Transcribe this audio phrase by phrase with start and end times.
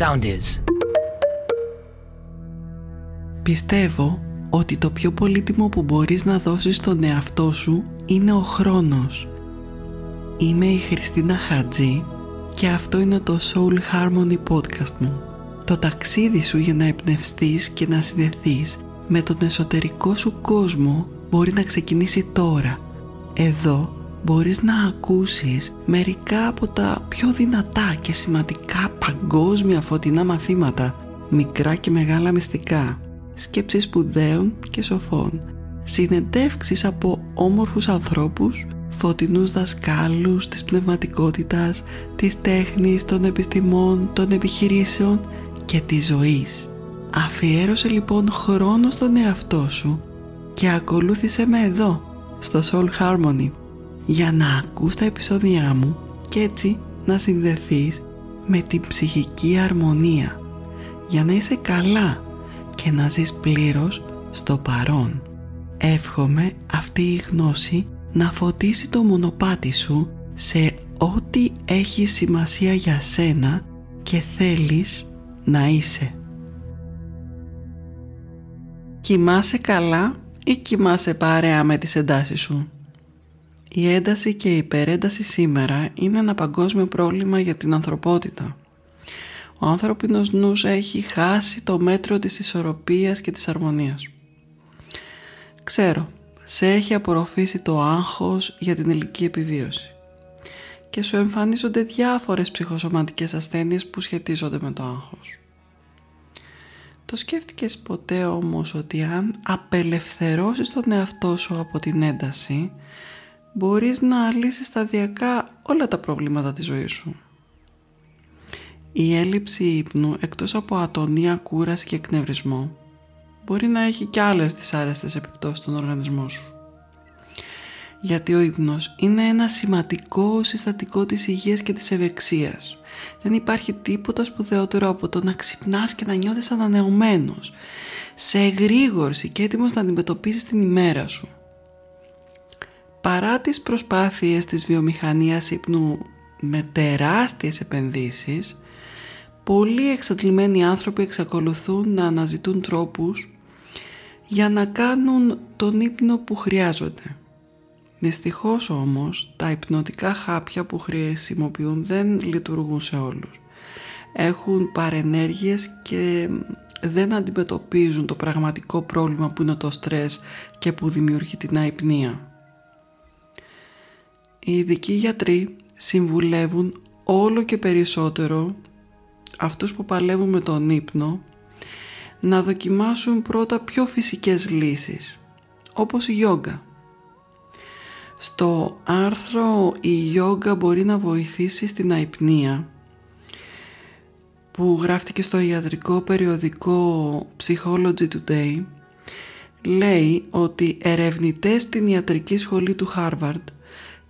[0.00, 0.62] sound is.
[3.42, 4.18] Πιστεύω
[4.50, 9.28] ότι το πιο πολύτιμο που μπορείς να δώσεις στον εαυτό σου είναι ο χρόνος.
[10.38, 12.04] Είμαι η Χριστίνα Χατζή
[12.54, 15.20] και αυτό είναι το Soul Harmony podcast μου.
[15.64, 18.76] Το ταξίδι σου για να εμπνευστείς και να συνδεθείς
[19.08, 22.78] με τον εσωτερικό σου κόσμο μπορεί να ξεκινήσει τώρα.
[23.34, 23.94] Εδώ
[24.24, 28.89] μπορείς να ακούσεις μερικά από τα πιο δυνατά και σημαντικά
[29.20, 30.94] παγκόσμια φωτεινά μαθήματα,
[31.28, 33.00] μικρά και μεγάλα μυστικά,
[33.34, 35.40] σκέψεις σπουδαίων και σοφών,
[35.84, 41.82] συνεντεύξεις από όμορφους ανθρώπους, φωτεινούς δασκάλους της πνευματικότητας,
[42.16, 45.20] της τέχνης, των επιστημών, των επιχειρήσεων
[45.64, 46.68] και της ζωής.
[47.14, 50.02] Αφιέρωσε λοιπόν χρόνο στον εαυτό σου
[50.54, 52.00] και ακολούθησε με εδώ,
[52.38, 53.50] στο Soul Harmony,
[54.04, 55.96] για να ακούς τα επεισόδια μου
[56.28, 58.00] και έτσι να συνδεθείς
[58.50, 60.40] με την ψυχική αρμονία,
[61.08, 62.22] για να είσαι καλά
[62.74, 65.22] και να ζεις πλήρως στο παρόν.
[65.76, 73.62] Εύχομαι αυτή η γνώση να φωτίσει το μονοπάτι σου σε ό,τι έχει σημασία για σένα
[74.02, 75.06] και θέλεις
[75.44, 76.14] να είσαι.
[79.00, 82.68] Κοιμάσαι καλά ή κοιμάσαι παρέα με τις εντάσεις σου;
[83.72, 88.56] Η ένταση και η υπερένταση σήμερα είναι ένα παγκόσμιο πρόβλημα για την ανθρωπότητα.
[89.58, 94.08] Ο ανθρώπινος νους έχει χάσει το μέτρο της ισορροπίας και της αρμονίας.
[95.64, 96.08] Ξέρω,
[96.44, 99.90] σε έχει απορροφήσει το άγχος για την ηλική επιβίωση
[100.90, 105.38] και σου εμφανίζονται διάφορες ψυχοσωματικές ασθένειες που σχετίζονται με το άγχος.
[107.04, 112.72] Το σκέφτηκες ποτέ όμως ότι αν απελευθερώσεις τον εαυτό σου από την ένταση
[113.52, 117.16] μπορείς να λύσεις σταδιακά όλα τα προβλήματα της ζωής σου.
[118.92, 122.76] Η έλλειψη ύπνου εκτός από ατονία, κούραση και εκνευρισμό
[123.44, 126.54] μπορεί να έχει και άλλες δυσάρεστες επιπτώσεις στον οργανισμό σου.
[128.00, 132.78] Γιατί ο ύπνος είναι ένα σημαντικό συστατικό της υγείας και της ευεξίας.
[133.22, 137.52] Δεν υπάρχει τίποτα σπουδαιότερο από το να ξυπνάς και να νιώθεις ανανεωμένος,
[138.14, 141.28] σε εγρήγορση και έτοιμος να αντιμετωπίσεις την ημέρα σου.
[143.00, 145.98] Παρά τις προσπάθειες της βιομηχανίας ύπνου
[146.40, 148.58] με τεράστιες επενδύσεις,
[149.44, 153.30] πολλοί εξαντλημένοι άνθρωποι εξακολουθούν να αναζητούν τρόπους
[154.26, 157.16] για να κάνουν τον ύπνο που χρειάζονται.
[157.98, 163.40] Δυστυχώς όμως τα υπνοτικά χάπια που χρησιμοποιούν δεν λειτουργούν σε όλους.
[164.12, 166.28] Έχουν παρενέργειες και
[166.82, 170.20] δεν αντιμετωπίζουν το πραγματικό πρόβλημα που είναι το στρες
[170.58, 172.29] και που δημιουργεί την αϊπνία.
[174.44, 178.54] Οι ειδικοί γιατροί συμβουλεύουν όλο και περισσότερο
[179.38, 181.22] αυτούς που παλεύουν με τον ύπνο
[182.20, 185.18] να δοκιμάσουν πρώτα πιο φυσικές λύσεις
[185.74, 186.62] όπως η γιόγκα.
[188.18, 192.68] Στο άρθρο «Η γιόγκα μπορεί να βοηθήσει στην αϊπνία»
[194.50, 198.64] που γράφτηκε στο ιατρικό περιοδικό Psychology Today
[199.64, 203.44] λέει ότι ερευνητές στην ιατρική σχολή του Harvard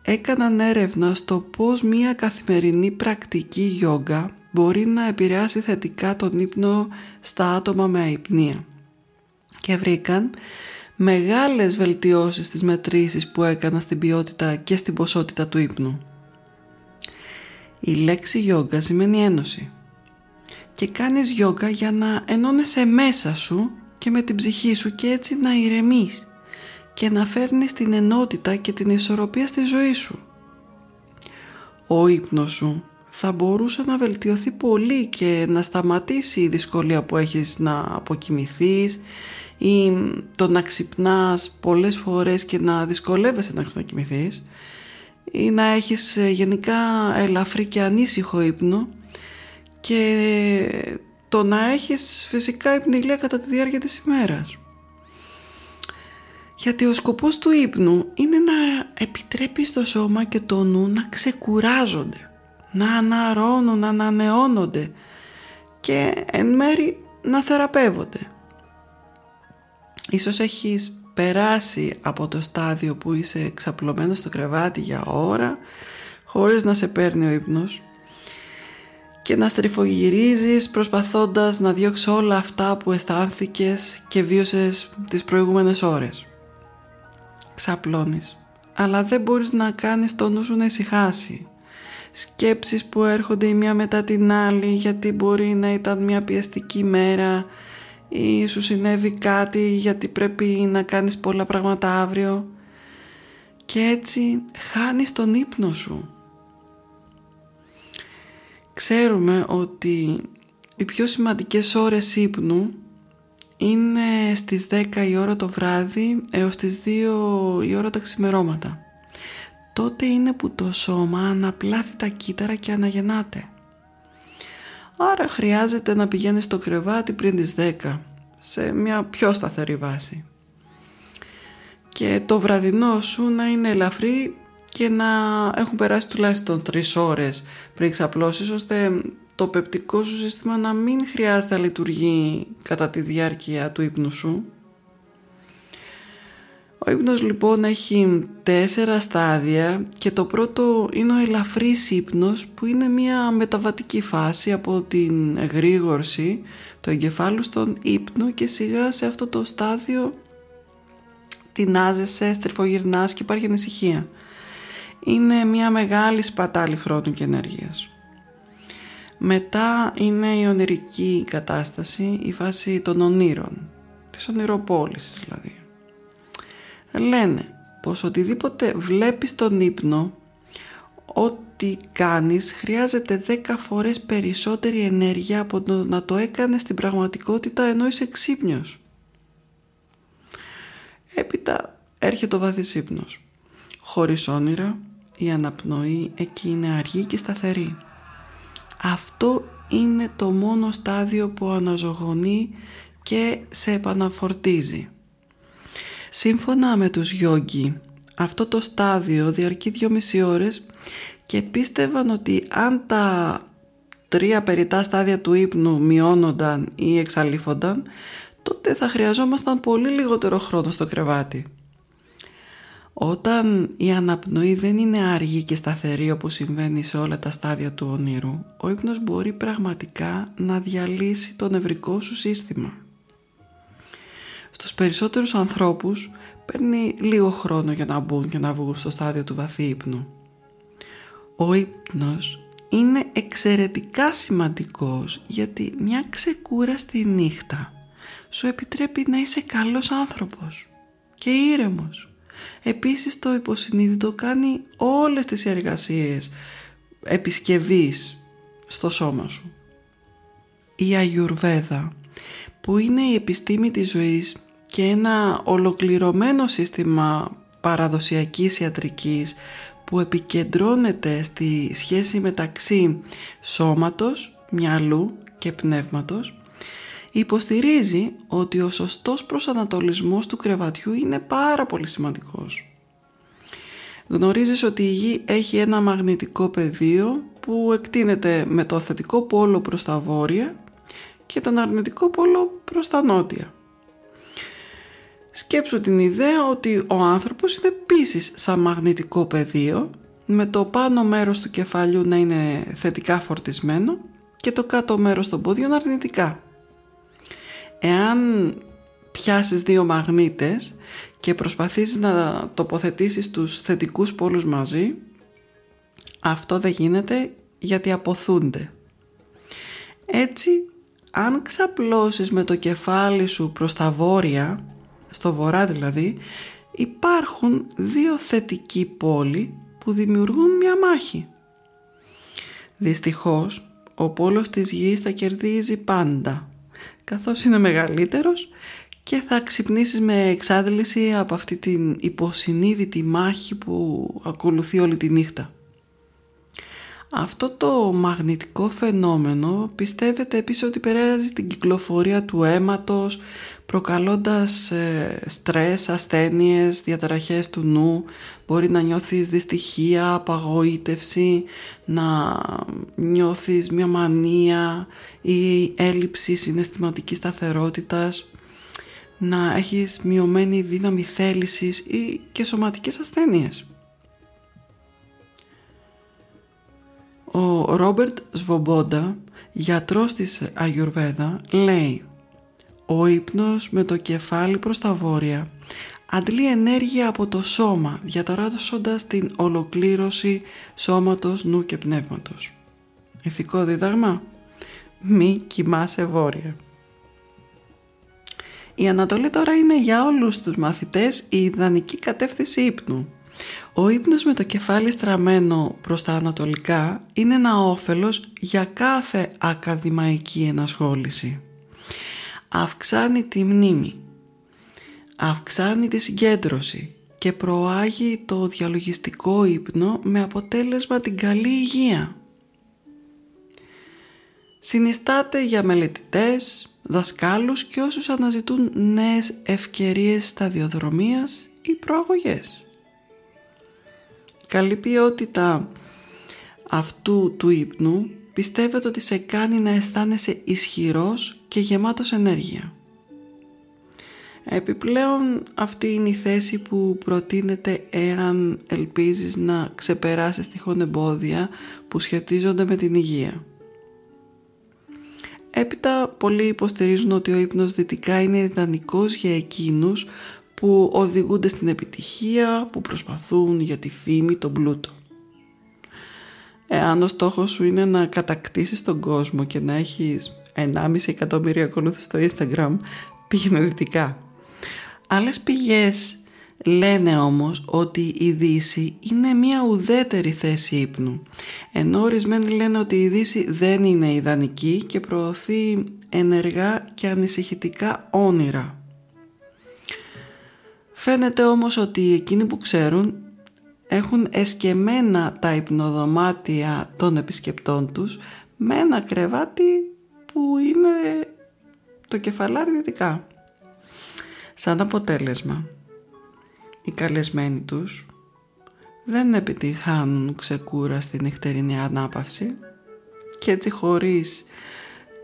[0.03, 6.88] έκαναν έρευνα στο πώς μία καθημερινή πρακτική γιόγκα μπορεί να επηρεάσει θετικά τον ύπνο
[7.21, 8.65] στα άτομα με αϊπνία.
[9.61, 10.31] Και βρήκαν
[10.97, 16.00] μεγάλες βελτιώσεις στις μετρήσεις που έκανα στην ποιότητα και στην ποσότητα του ύπνου.
[17.81, 19.71] Η λέξη γιόγκα σημαίνει ένωση.
[20.75, 25.37] Και κάνεις γιόγκα για να ενώνεσαι μέσα σου και με την ψυχή σου και έτσι
[25.37, 26.30] να ηρεμείς
[27.00, 30.19] και να φέρνεις την ενότητα και την ισορροπία στη ζωή σου.
[31.87, 37.59] Ο ύπνος σου θα μπορούσε να βελτιωθεί πολύ και να σταματήσει η δυσκολία που έχεις
[37.59, 39.00] να αποκοιμηθείς
[39.59, 39.93] ή
[40.37, 44.43] το να ξυπνάς πολλές φορές και να δυσκολεύεσαι να ξανακοιμηθείς
[45.32, 46.77] ή να έχεις ε, γενικά
[47.17, 48.88] ελαφρύ και ανήσυχο ύπνο
[49.81, 54.58] και το να έχεις φυσικά υπνηλία κατά τη διάρκεια της ημέρας.
[56.62, 58.53] Γιατί ο σκοπός του ύπνου είναι να
[58.95, 62.31] επιτρέπει στο σώμα και το νου να ξεκουράζονται,
[62.73, 64.91] να αναρώνουν, να ανανεώνονται
[65.81, 68.19] και εν μέρη να θεραπεύονται.
[70.11, 75.59] Ίσως έχεις περάσει από το στάδιο που είσαι ξαπλωμένος στο κρεβάτι για ώρα
[76.25, 77.83] χωρίς να σε παίρνει ο ύπνος
[79.23, 86.25] και να στριφογυρίζεις προσπαθώντας να διώξεις όλα αυτά που αισθάνθηκες και βίωσες τις προηγούμενες ώρες
[87.61, 88.37] ξαπλώνεις.
[88.75, 91.47] Αλλά δεν μπορείς να κάνεις το νου σου να ησυχάσει.
[92.12, 97.47] Σκέψεις που έρχονται η μία μετά την άλλη γιατί μπορεί να ήταν μια πιεστική μέρα
[98.09, 102.49] ή σου συνέβη κάτι γιατί πρέπει να κάνεις πολλά πράγματα αύριο.
[103.65, 104.43] Και έτσι
[104.73, 106.15] χάνεις τον ύπνο σου.
[108.73, 110.21] Ξέρουμε ότι
[110.77, 112.75] οι πιο σημαντικές ώρες ύπνου
[113.61, 118.79] είναι στις 10 η ώρα το βράδυ έως τις 2 η ώρα τα ξημερώματα.
[119.73, 123.45] Τότε είναι που το σώμα αναπλάθει τα κύτταρα και αναγεννάται.
[124.97, 127.99] Άρα χρειάζεται να πηγαίνεις στο κρεβάτι πριν τις 10
[128.39, 130.25] σε μια πιο σταθερή βάση.
[131.89, 135.07] Και το βραδινό σου να είναι ελαφρύ και να
[135.57, 139.03] έχουν περάσει τουλάχιστον τρεις ώρες πριν ξαπλώσεις ώστε
[139.40, 144.44] το πεπτικό σου σύστημα να μην χρειάζεται να λειτουργεί κατά τη διάρκεια του ύπνου σου.
[146.78, 152.88] Ο ύπνος λοιπόν έχει τέσσερα στάδια και το πρώτο είναι ο ελαφρύς ύπνος που είναι
[152.88, 156.42] μια μεταβατική φάση από την εγρήγορση
[156.81, 160.12] του εγκεφάλου στον ύπνο και σιγά σε αυτό το στάδιο
[161.52, 164.08] τεινάζεσαι, στριφογυρνάς και υπάρχει ανησυχία.
[165.04, 167.89] Είναι μια μεγάλη σπατάλη χρόνου και ενέργειας.
[169.22, 173.70] Μετά είναι η ονειρική κατάσταση, η φάση των ονείρων,
[174.11, 175.55] της ονειροπόλησης δηλαδή.
[176.93, 180.12] Λένε πως οτιδήποτε βλέπεις τον ύπνο,
[181.05, 187.87] ό,τι κάνεις χρειάζεται 10 φορές περισσότερη ενέργεια από το να το έκανες στην πραγματικότητα ενώ
[187.87, 188.81] είσαι ξύπνιος.
[191.14, 193.25] Έπειτα έρχεται ο βαθύς ύπνος.
[193.81, 194.78] Χωρίς όνειρα,
[195.16, 197.76] η αναπνοή εκεί είναι αργή και σταθερή.
[198.82, 202.55] Αυτό είναι το μόνο στάδιο που αναζωογονεί
[203.03, 204.88] και σε επαναφορτίζει.
[206.11, 207.81] Σύμφωνα με τους γιόγκι,
[208.15, 210.67] αυτό το στάδιο διαρκεί μισή ώρες
[211.27, 213.41] και πίστευαν ότι αν τα
[214.09, 217.83] τρία περιτά στάδια του ύπνου μειώνονταν ή εξαλείφονταν,
[218.43, 221.44] τότε θα χρειαζόμασταν πολύ λιγότερο χρόνο στο κρεβάτι.
[223.02, 227.88] Όταν η αναπνοή δεν είναι αργή και σταθερή όπως συμβαίνει σε όλα τα στάδια του
[227.91, 232.73] ονείρου, ο ύπνος μπορεί πραγματικά να διαλύσει το νευρικό σου σύστημα.
[234.50, 236.11] Στους περισσότερους ανθρώπους
[236.44, 240.06] παίρνει λίγο χρόνο για να μπουν και να βγουν στο στάδιο του βαθύ ύπνου.
[241.37, 247.73] Ο ύπνος είναι εξαιρετικά σημαντικός γιατί μια ξεκούραστη νύχτα
[248.29, 250.69] σου επιτρέπει να είσαι καλός άνθρωπος
[251.14, 252.10] και ήρεμος
[252.62, 256.32] Επίσης το υποσυνείδητο κάνει όλες τις εργασίες
[257.02, 258.25] επισκευής
[258.66, 259.52] στο σώμα σου.
[260.76, 261.92] Η Αγιουρβέδα
[262.60, 269.34] που είναι η επιστήμη της ζωής και ένα ολοκληρωμένο σύστημα παραδοσιακής ιατρικής
[269.84, 273.00] που επικεντρώνεται στη σχέση μεταξύ
[273.40, 276.39] σώματος, μυαλού και πνεύματος
[277.11, 282.75] υποστηρίζει ότι ο σωστός προσανατολισμός του κρεβατιού είναι πάρα πολύ σημαντικός.
[284.09, 289.83] Γνωρίζεις ότι η γη έχει ένα μαγνητικό πεδίο που εκτείνεται με το θετικό πόλο προς
[289.83, 290.55] τα βόρεια
[291.27, 293.55] και τον αρνητικό πόλο προς τα νότια.
[295.31, 299.91] Σκέψου την ιδέα ότι ο άνθρωπος είναι επίσης σαν μαγνητικό πεδίο
[300.27, 303.99] με το πάνω μέρος του κεφαλιού να είναι θετικά φορτισμένο
[304.37, 306.41] και το κάτω μέρος των πόδιων αρνητικά
[307.80, 308.54] εάν
[309.10, 310.75] πιάσεις δύο μαγνήτες
[311.20, 314.94] και προσπαθήσεις να τοποθετήσεις τους θετικούς πόλους μαζί,
[316.20, 318.72] αυτό δεν γίνεται γιατί αποθούνται.
[320.06, 320.50] Έτσι,
[321.10, 324.58] αν ξαπλώσεις με το κεφάλι σου προς τα βόρεια,
[325.10, 326.18] στο βορρά δηλαδή,
[326.70, 331.26] υπάρχουν δύο θετικοί πόλοι που δημιουργούν μια μάχη.
[332.76, 336.50] Δυστυχώς, ο πόλος της γης θα κερδίζει πάντα
[337.11, 338.49] καθώς είναι μεγαλύτερος
[339.02, 345.52] και θα ξυπνήσεις με εξάντληση από αυτή την υποσυνείδητη μάχη που ακολουθεί όλη τη νύχτα.
[347.12, 353.21] Αυτό το μαγνητικό φαινόμενο πιστεύετε επίσης ότι περάζει την κυκλοφορία του αίματος
[353.71, 358.05] προκαλώντας ε, στρες, ασθένειες, διαταραχές του νου,
[358.47, 361.45] μπορεί να νιώθεις δυστυχία, απαγοήτευση,
[361.85, 362.39] να
[362.95, 364.87] νιώθεις μια μανία
[365.21, 368.29] ή έλλειψη συναισθηματικής σταθερότητας,
[369.19, 373.67] να έχεις μειωμένη δύναμη θέλησης ή και σωματικές ασθένειες.
[377.25, 379.17] Ο Ρόμπερτ Σβομπόντα,
[379.53, 382.05] γιατρός της Αγιουρβέδα, λέει
[382.92, 385.47] «Ο ύπνος με το κεφάλι προς τα βόρεια
[386.06, 390.40] αντλεί ενέργεια από το σώμα, διαταράσσοντας την ολοκλήρωση
[390.75, 392.52] σώματος, νου και πνεύματος.
[393.23, 394.23] Ηθικό δίδαγμα;
[395.00, 396.56] Μη κοιμάσαι βόρεια.
[398.75, 403.09] Η Ανατολή τώρα είναι για όλους τους μαθητές η ιδανική κατεύθυνση ύπνου.
[403.73, 410.42] Ο ύπνος με το κεφάλι στραμμένο προς τα ανατολικά είναι ένα όφελος για κάθε ακαδημαϊκή
[410.42, 411.40] ενασχόληση.
[412.52, 414.00] Αυξάνει τη μνήμη,
[415.16, 422.16] αυξάνει τη συγκέντρωση και προάγει το διαλογιστικό ύπνο με αποτέλεσμα την καλή υγεία.
[424.61, 432.64] Συνιστάται για μελετητές, δασκάλους και όσους αναζητούν νέες ευκαιρίες σταδιοδρομίας ή προαγωγές.
[434.47, 435.69] Καλή ποιότητα
[436.71, 442.73] αυτού του ύπνου πιστεύετε ότι σε κάνει να αισθάνεσαι ισχυρός και γεμάτος ενέργεια.
[444.44, 451.49] Επιπλέον αυτή είναι η θέση που προτείνεται εάν ελπίζεις να ξεπεράσεις τυχόν εμπόδια
[451.88, 453.44] που σχετίζονται με την υγεία.
[455.50, 460.06] Έπειτα πολλοί υποστηρίζουν ότι ο ύπνος δυτικά είναι ιδανικός για εκείνους
[460.54, 464.90] που οδηγούνται στην επιτυχία, που προσπαθούν για τη φήμη, τον πλούτο.
[466.73, 472.05] Εάν ο στόχος σου είναι να κατακτήσεις τον κόσμο και να έχεις 1,5 εκατομμύρια ακολούθους
[472.05, 472.77] στο Instagram,
[473.29, 474.19] πήγαινε δυτικά.
[475.07, 476.17] Άλλες πηγές
[476.65, 481.23] λένε όμως ότι η Δύση είναι μια ουδέτερη θέση ύπνου,
[481.73, 488.83] ενώ ορισμένοι λένε ότι η Δύση δεν είναι ιδανική και προωθεί ενεργά και ανησυχητικά όνειρα.
[490.93, 493.15] Φαίνεται όμως ότι εκείνοι που ξέρουν
[493.92, 498.18] έχουν εσκεμένα τα υπνοδωμάτια των επισκεπτών τους
[498.56, 499.62] με ένα κρεβάτι
[500.32, 501.28] που είναι
[502.09, 503.26] το κεφαλάρι δυτικά.
[504.54, 505.66] Σαν αποτέλεσμα,
[506.82, 508.06] οι καλεσμένοι τους
[509.04, 512.56] δεν επιτυχάνουν ξεκούρα στην νυχτερινή ανάπαυση
[513.38, 514.44] και έτσι χωρίς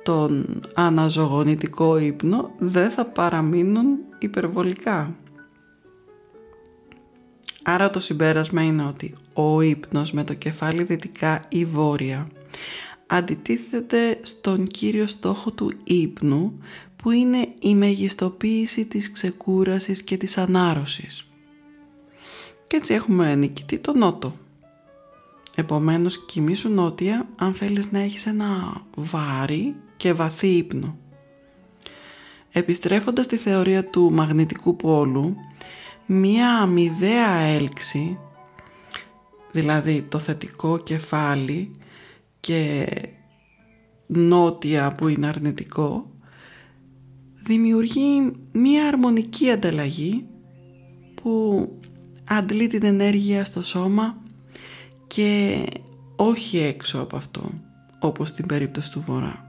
[0.03, 5.15] τον αναζωογονητικό ύπνο δεν θα παραμείνουν υπερβολικά.
[7.69, 12.29] Άρα το συμπέρασμα είναι ότι ο ύπνος με το κεφάλι δυτικά ή βόρεια
[13.07, 16.59] αντιτίθεται στον κύριο στόχο του ύπνου
[16.97, 21.27] που είναι η μεγιστοποίηση της ξεκούρασης και της ανάρρωσης.
[22.67, 24.37] Και έτσι έχουμε νικητή το νότο.
[25.55, 30.97] Επομένως κοιμήσου νότια αν θέλεις να έχεις ένα βάρη και βαθύ ύπνο.
[32.53, 35.37] Επιστρέφοντας στη θεωρία του μαγνητικού πόλου,
[36.07, 38.19] μία αμοιβαία έλξη,
[39.53, 41.71] δηλαδή το θετικό κεφάλι
[42.41, 42.87] και
[44.07, 46.11] νότια που είναι αρνητικό,
[47.43, 50.27] δημιουργεί μία αρμονική ανταλλαγή
[51.15, 51.69] που
[52.25, 54.23] αντλεί την ενέργεια στο σώμα
[55.07, 55.63] και
[56.17, 57.51] όχι έξω από αυτό,
[57.99, 59.45] όπως στην περίπτωση του Βορρά.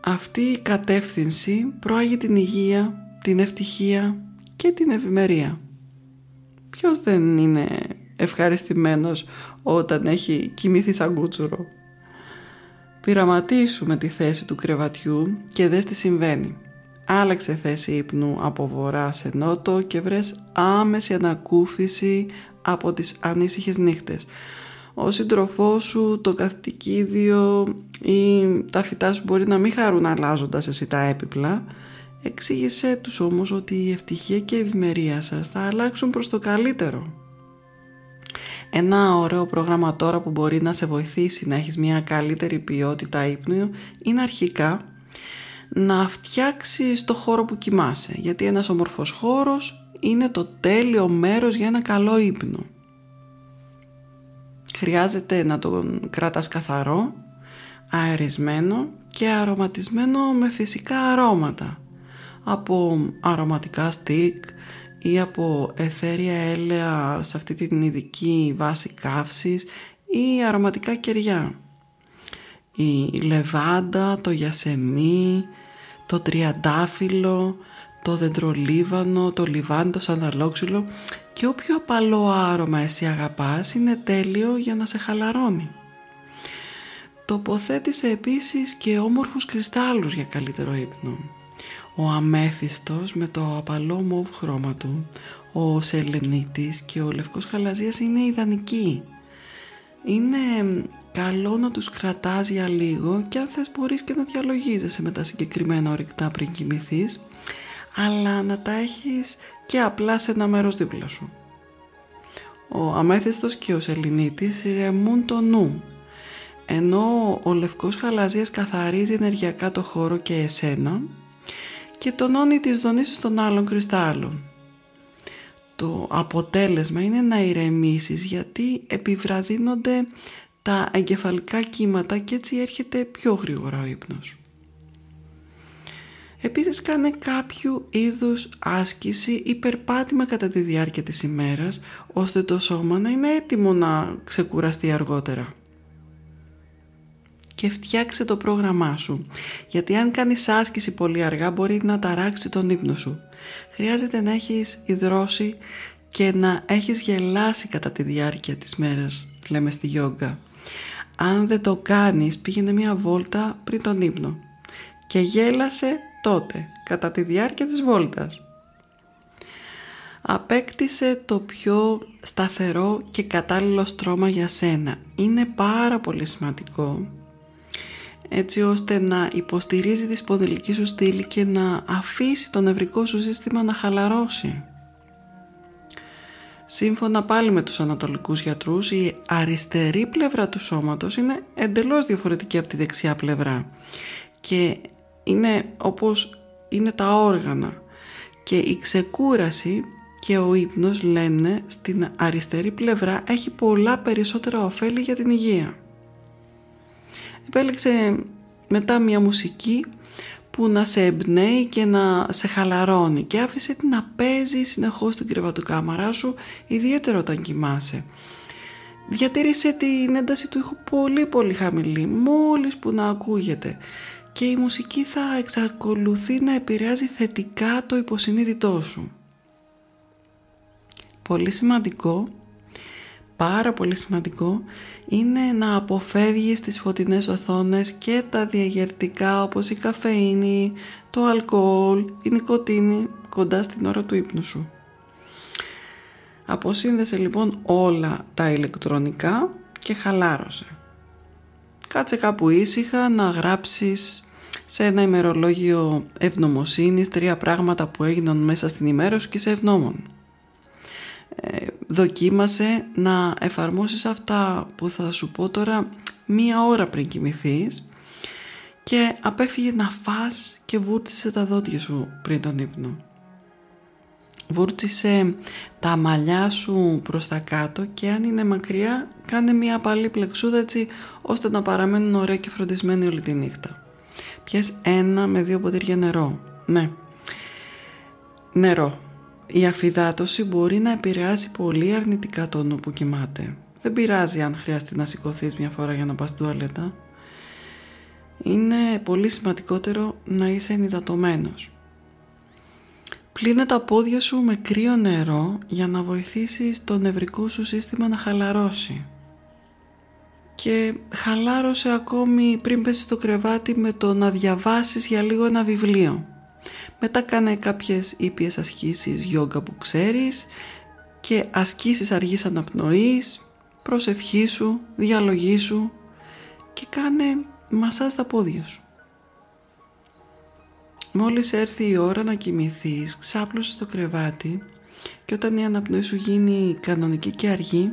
[0.00, 4.25] Αυτή η κατεύθυνση προάγει την υγεία, την ευτυχία
[4.66, 5.60] και την ευημερία.
[6.70, 7.66] Ποιος δεν είναι
[8.16, 9.24] ευχαριστημένος
[9.62, 11.66] όταν έχει κοιμηθεί σαν κούτσουρο;
[13.00, 16.56] Πειραματίσου τη θέση του κρεβατιού και δες τι συμβαίνει.
[17.06, 22.26] Άλλαξε θέση ύπνου από βορρά σε νότο και βρες άμεση ανακούφιση
[22.62, 24.26] από τις ανήσυχες νύχτες.
[24.94, 27.66] Ο σύντροφός σου, το καθηκίδιο
[28.02, 31.64] ή τα φυτά σου μπορεί να μην χαρούν αλλάζοντας εσύ τα έπιπλα.
[32.22, 37.24] Εξήγησέ τους όμως ότι η ευτυχία και η ευημερία σας θα αλλάξουν προς το καλύτερο.
[38.70, 43.70] Ένα ωραίο πρόγραμμα τώρα που μπορεί να σε βοηθήσει να έχεις μια καλύτερη ποιότητα ύπνου
[44.02, 44.80] είναι αρχικά
[45.68, 51.66] να φτιάξεις το χώρο που κοιμάσαι γιατί ένας όμορφος χώρος είναι το τέλειο μέρος για
[51.66, 52.58] ένα καλό ύπνο.
[54.76, 57.12] Χρειάζεται να τον κρατάς καθαρό,
[57.90, 61.78] αερισμένο και αρωματισμένο με φυσικά αρώματα
[62.48, 64.44] από αρωματικά στικ
[64.98, 69.64] ή από εθέρια έλαια σε αυτή την ειδική βάση καύσης
[70.06, 71.54] ή αρωματικά κεριά.
[72.74, 75.44] Η λεβάντα, το γιασεμί,
[76.06, 77.56] το τριαντάφυλλο,
[78.02, 80.84] το δεντρολίβανο, το λιβάνι, το σανδαλόξυλο
[81.32, 85.70] και όποιο απαλό άρωμα εσύ αγαπάς είναι τέλειο για να σε χαλαρώνει.
[87.24, 91.18] Τοποθέτησε επίσης και όμορφους κρυστάλλους για καλύτερο ύπνο.
[91.98, 95.06] Ο αμέθιστος με το απαλό μοβ χρώμα του,
[95.52, 99.02] ο σελενίτης και ο λευκός χαλαζίας είναι ιδανικοί.
[100.04, 100.38] Είναι
[101.12, 105.22] καλό να τους κρατάς για λίγο και αν θες μπορείς και να διαλογίζεσαι με τα
[105.24, 107.20] συγκεκριμένα ορυκτά πριν κοιμηθείς
[107.96, 109.36] αλλά να τα έχεις
[109.66, 111.30] και απλά σε ένα μέρος δίπλα σου.
[112.68, 115.82] Ο αμέθιστος και ο σεληνίτης ρεμούν το νου,
[116.66, 121.00] ενώ ο λευκός χαλαζίας καθαρίζει ενεργειακά το χώρο και εσένα
[121.98, 124.42] και τονώνει τις δονήσεις των άλλων κρυστάλλων.
[125.76, 130.06] Το αποτέλεσμα είναι να ηρεμήσεις γιατί επιβραδύνονται
[130.62, 134.36] τα εγκεφαλικά κύματα και έτσι έρχεται πιο γρήγορα ο ύπνος.
[136.40, 141.80] Επίσης κάνε κάποιο είδους άσκηση ή περπάτημα κατά τη διάρκεια της ημέρας
[142.12, 145.54] ώστε το σώμα να είναι έτοιμο να ξεκουραστεί αργότερα.
[147.56, 149.26] Και φτιάξε το πρόγραμμά σου,
[149.68, 153.20] γιατί αν κάνεις άσκηση πολύ αργά μπορεί να ταράξει τον ύπνο σου.
[153.70, 155.56] Χρειάζεται να έχεις υδρώσει
[156.10, 160.38] και να έχεις γελάσει κατά τη διάρκεια της μέρας, λέμε στη γιόγκα.
[161.16, 164.36] Αν δεν το κάνεις πήγαινε μια βόλτα πριν τον ύπνο
[165.06, 168.40] και γέλασε τότε κατά τη διάρκεια της βόλτας.
[170.22, 174.98] Απέκτησε το πιο σταθερό και κατάλληλο στρώμα για σένα.
[175.14, 177.06] Είναι πάρα πολύ σημαντικό
[178.28, 183.62] έτσι ώστε να υποστηρίζει τη σπονδυλική σου στήλη και να αφήσει το νευρικό σου σύστημα
[183.62, 184.64] να χαλαρώσει.
[186.66, 192.68] Σύμφωνα πάλι με τους ανατολικούς γιατρούς, η αριστερή πλευρά του σώματος είναι εντελώς διαφορετική από
[192.68, 193.66] τη δεξιά πλευρά
[194.40, 194.76] και
[195.22, 197.82] είναι όπως είναι τα όργανα
[198.42, 199.82] και η ξεκούραση
[200.18, 205.74] και ο ύπνος λένε στην αριστερή πλευρά έχει πολλά περισσότερα ωφέλη για την υγεία.
[207.46, 208.16] Επέλεξε
[208.68, 209.84] μετά μια μουσική
[210.50, 215.26] που να σε εμπνέει και να σε χαλαρώνει και άφησε την να παίζει συνεχώς στην
[215.26, 216.34] κρεβατοκάμαρά σου
[216.66, 218.04] ιδιαίτερα όταν κοιμάσαι.
[219.08, 223.78] Διατήρησε την ένταση του ήχου πολύ πολύ χαμηλή μόλις που να ακούγεται
[224.32, 229.10] και η μουσική θα εξακολουθεί να επηρεάζει θετικά το υποσυνείδητό σου.
[231.22, 232.28] Πολύ σημαντικό,
[233.36, 234.62] πάρα πολύ σημαντικό,
[235.08, 240.72] είναι να αποφεύγεις τις φωτεινές οθόνες και τα διαγερτικά όπως η καφεΐνη,
[241.10, 244.70] το αλκοόλ, η νικοτίνη κοντά στην ώρα του ύπνου σου.
[246.46, 250.66] Αποσύνδεσε λοιπόν όλα τα ηλεκτρονικά και χαλάρωσε.
[251.88, 254.28] Κάτσε κάπου ήσυχα να γράψεις
[254.66, 260.15] σε ένα ημερολόγιο ευνομοσύνης τρία πράγματα που έγιναν μέσα στην ημέρα σου και σε ευνόμων.
[261.40, 265.88] Ε, δοκίμασε να εφαρμόσεις αυτά που θα σου πω τώρα
[266.26, 267.86] μία ώρα πριν κοιμηθείς
[268.82, 272.96] και απέφυγε να φας και βούρτισε τα δόντια σου πριν τον ύπνο.
[274.48, 275.34] Βούρτισε
[275.80, 280.86] τα μαλλιά σου προς τα κάτω και αν είναι μακριά κάνε μία παλή πλεξούδα έτσι
[281.22, 283.82] ώστε να παραμένουν ωραία και φροντισμένοι όλη τη νύχτα.
[284.44, 286.40] Πιες ένα με δύο ποτήρια νερό.
[286.66, 286.90] Ναι.
[288.52, 288.98] Νερό.
[289.46, 293.56] Η αφυδάτωση μπορεί να επηρεάσει πολύ αρνητικά το νου που κοιμάται.
[293.82, 296.94] Δεν πειράζει αν χρειαστεί να σηκωθείς μια φορά για να πας στην τουαλέτα.
[298.42, 301.70] Είναι πολύ σημαντικότερο να είσαι ενυδατωμένος.
[303.32, 308.16] Πλύνε τα πόδια σου με κρύο νερό για να βοηθήσεις το νευρικό σου σύστημα να
[308.16, 309.04] χαλαρώσει
[310.54, 316.26] και χαλάρωσε ακόμη πριν πέσεις στο κρεβάτι με το να διαβάσεις για λίγο ένα βιβλίο.
[317.00, 320.46] Μετά κάνε κάποιες ήπιες ασκήσεις γιόγκα που ξέρεις
[321.20, 323.48] και ασκήσεις αργής αναπνοής,
[323.82, 325.92] προσευχή σου, διαλογή σου
[326.72, 327.24] και κάνε
[327.70, 328.82] μασά στα πόδια σου.
[331.12, 334.62] Μόλις έρθει η ώρα να κοιμηθείς, ξάπλωσες στο κρεβάτι
[335.24, 337.92] και όταν η αναπνοή σου γίνει κανονική και αργή,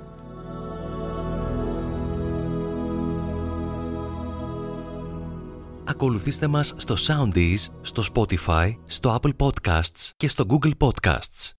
[5.83, 11.56] Ακολουθήστε μας στο Soundees, στο Spotify, στο Apple Podcasts και στο Google Podcasts.